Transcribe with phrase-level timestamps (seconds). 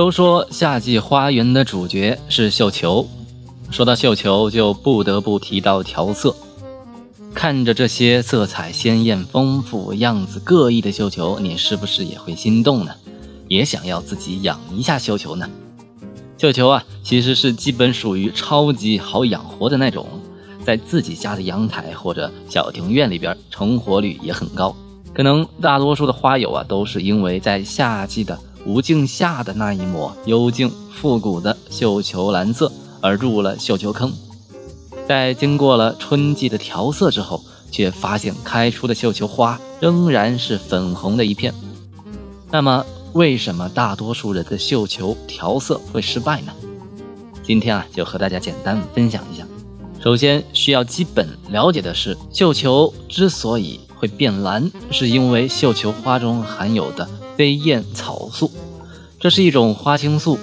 [0.00, 3.06] 都说夏季花园的主角是绣球，
[3.70, 6.34] 说到绣球，就不得不提到调色。
[7.34, 12.94] 看着这些色彩鲜艳、丰富、样子各异的绣球，你是不是也会心动呢？
[13.46, 15.46] 也想要自己养一下绣球呢？
[16.38, 20.06] 绣球啊，其实是基本属于超级好养活的那种，
[20.64, 24.74] 在自己家的阳台或者小庭院里边，成活率也很高。
[25.12, 34.12] 可能大多数的花友啊，都是因为在夏季的无尽夏的那一抹幽静复古的绣球蓝色而入了绣球坑。
[35.08, 41.52] 在经过了春季的调色之后，却发现开出的绣球花仍然是粉红的一片。
[42.50, 46.52] 那么，为什么大多数人的绣球调色会失败呢？
[47.42, 49.44] 今天啊，就和大家简单分享一下。
[50.00, 57.08] 首先需要基本了解的是，绣球之所以会变蓝，是因为绣球花中含有的
[57.40, 58.50] 飞燕草素，
[59.18, 60.38] 这是一种花青素。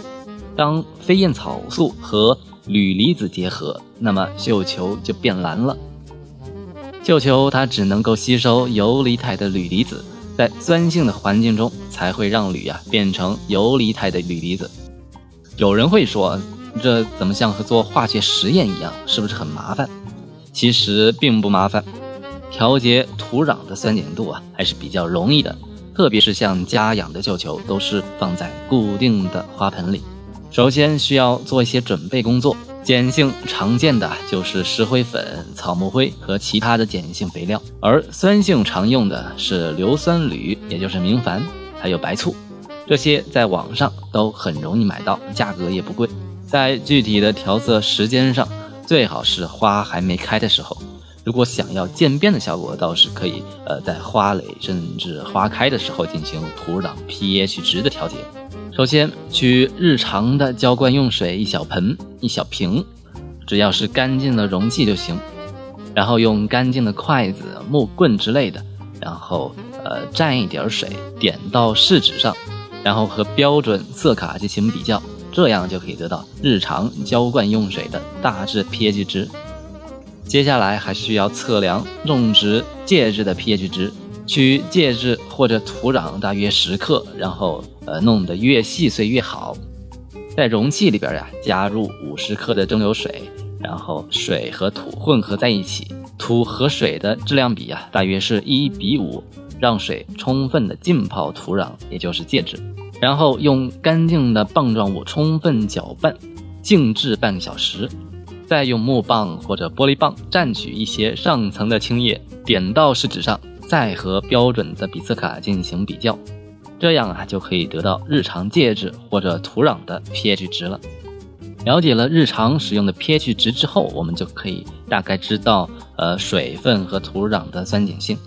[0.56, 5.78] 当飞燕草素和铝离子结合，那么绣球就变蓝了。
[7.04, 10.04] 绣球它只能够吸收游离态的铝离子，
[10.36, 14.68] 在酸性的环境中才会让铝啊变成游离态的铝离子。
[15.56, 16.42] 有人会说，
[16.82, 19.88] 这怎么像和做化学实验一样，是不是很麻烦？
[20.52, 21.86] 其实并不麻烦，
[22.50, 25.56] 调节土壤的酸碱度啊还是比较容易的，
[25.98, 30.04] 特别是像家养的绣球，都是放在固定的花盆里。
[30.52, 41.42] 首先需要做一些准备工作，碱性常见的就是石灰粉、草木灰和其他的碱性肥料，而酸性常用的是硫酸铝，也就是明矾，
[41.82, 42.36] 还有白醋，
[42.86, 46.08] 这些在网上都很容易买到，价格也不贵。
[46.46, 48.48] 在具体的调色时间上，
[48.86, 50.78] 最好是花还没开的时候。
[51.28, 58.16] 如果想要渐变的效果，倒是可以，呃，在花蕾甚至花开的时候进行土壤 pH 值的调节。
[58.72, 62.86] 首先，取日常的浇灌用水一小盆一小瓶，
[63.46, 65.20] 只要是干净的容器就行。
[65.94, 68.64] 然后用干净的筷子、木棍之类的，
[69.02, 70.90] 然后呃蘸一点水，
[71.20, 72.34] 点到试纸上，
[72.86, 79.28] 然后和标准色卡进行比较，这样就可以得到日常浇灌用水的大致 pH 值。
[80.28, 83.92] 接下来还需要测量种植介质的 pH 值。
[84.28, 89.56] 取介质或者土壤大约十克，然后呃弄得越细碎越好。
[90.36, 93.22] 在容器里边呀，加入五十克的蒸馏水，
[93.58, 95.88] 然后水和土混合在一起，
[96.18, 99.24] 土和水的质量比啊大约是一比五，
[99.62, 102.60] 让水充分的浸泡土壤，也就是介质。
[103.00, 106.14] 然后用干净的棒状物充分搅拌，
[106.62, 107.88] 静置半个小时，
[108.48, 113.40] 再用木棒或者玻璃棒蘸取一些上层的青叶，点到试纸上。
[113.68, 116.18] 再和标准的比斯卡进行比较，
[116.80, 120.80] 这样啊就可以得到日常介质或者土壤的 pH 值了。
[121.66, 128.18] 了解了日常使用的 pH 值之后，我们就可以大概知道呃水分和土壤的酸碱性。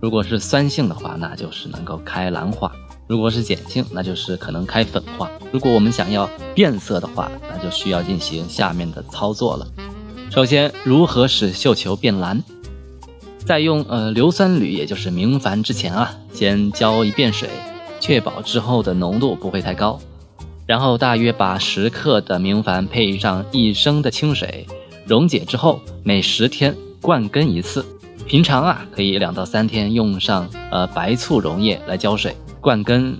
[0.00, 2.68] 如果是酸性的话，那就是能够开兰花；
[3.06, 5.30] 如果是碱性，那就是可能开粉化。
[5.52, 9.66] 如果我们想要变色的话，那就需要进行下面的操作了。
[10.30, 12.42] 首先，如何使绣球变蓝？
[13.44, 17.48] 在用呃硫酸铝，也就是明矾之前啊，先浇一遍水，
[18.00, 20.00] 确保之后的浓度不会太高。
[20.66, 24.66] 然后大约把十克的明矾配上一升的清水，
[25.06, 27.86] 溶解之后每十天灌根一次。
[28.26, 32.34] 平常啊可以两到三天用上呃白醋溶液来浇水
[32.66, 33.16] 灌根，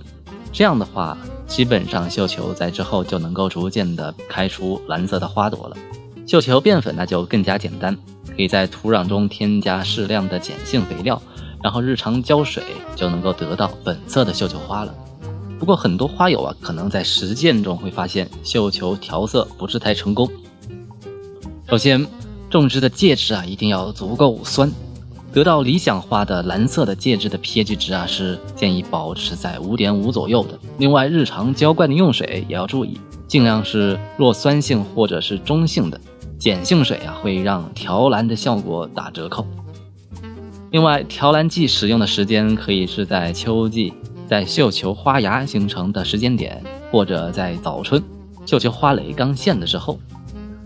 [0.51, 5.77] 这样的话基本上绣球在之后就能够逐渐的开出蓝色的花朵了。
[6.25, 7.97] 绣球变粉那就更加简单。
[8.35, 11.21] 可以在土壤中添加适量的碱性肥料，
[11.63, 12.61] 然后日常浇水，
[12.93, 14.93] 就能够得到粉色的绣球花了。
[15.57, 20.29] 不过很多花友啊，可能在实践中会发现绣球调色不是太成功。
[21.69, 22.05] 首先，
[22.49, 24.69] 种植的介质啊一定要足够酸，
[25.37, 30.57] 得到理想化的蓝色的介质的 pH 值啊是建议保持在五点五左右的。
[30.79, 36.01] 另外，日常浇灌的用水也要注意，尽量是弱酸性或者是中性的。
[36.39, 39.45] 碱性水啊，会让调蓝的效果打折扣。
[40.71, 43.93] 另外，调蓝剂使用的时间可以是在秋季，
[44.27, 48.01] 在绣球花芽形成的时间点，或者在早春，
[48.43, 49.99] 绣球花蕾刚现的时候。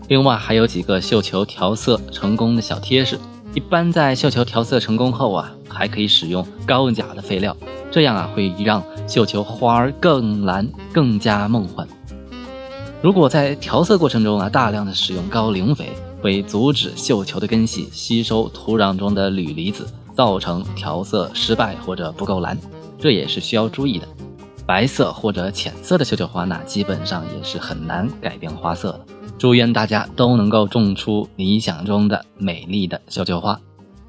[0.08, 3.18] 另外，还有几个绣球调色成功的小贴士。
[3.54, 7.54] 一般在绣球调色成功后啊，还可以使用高钾的废料，
[7.90, 11.86] 这样啊会让绣球花儿更蓝，更加梦幻。
[13.02, 15.90] 如果在调色过程中啊，大量的使用高磷肥，
[16.22, 22.58] 会阻止绣球的根系吸收土壤中的铝离子，造成调色失败或者不够蓝，
[22.98, 24.08] 这也是需要注意的。
[24.64, 29.06] 白色或者浅色的绣球花，呢基本上也是很难改变花色的。
[29.38, 33.60] 祝愿大家都能够种出理想中的美丽的绣球花。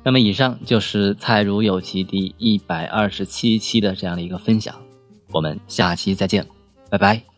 [0.04, 4.76] 那么，以上就是菜如有其第一百二十七期的这样的一个分享。
[5.32, 6.46] 我们下期再见，
[6.90, 7.33] 拜拜。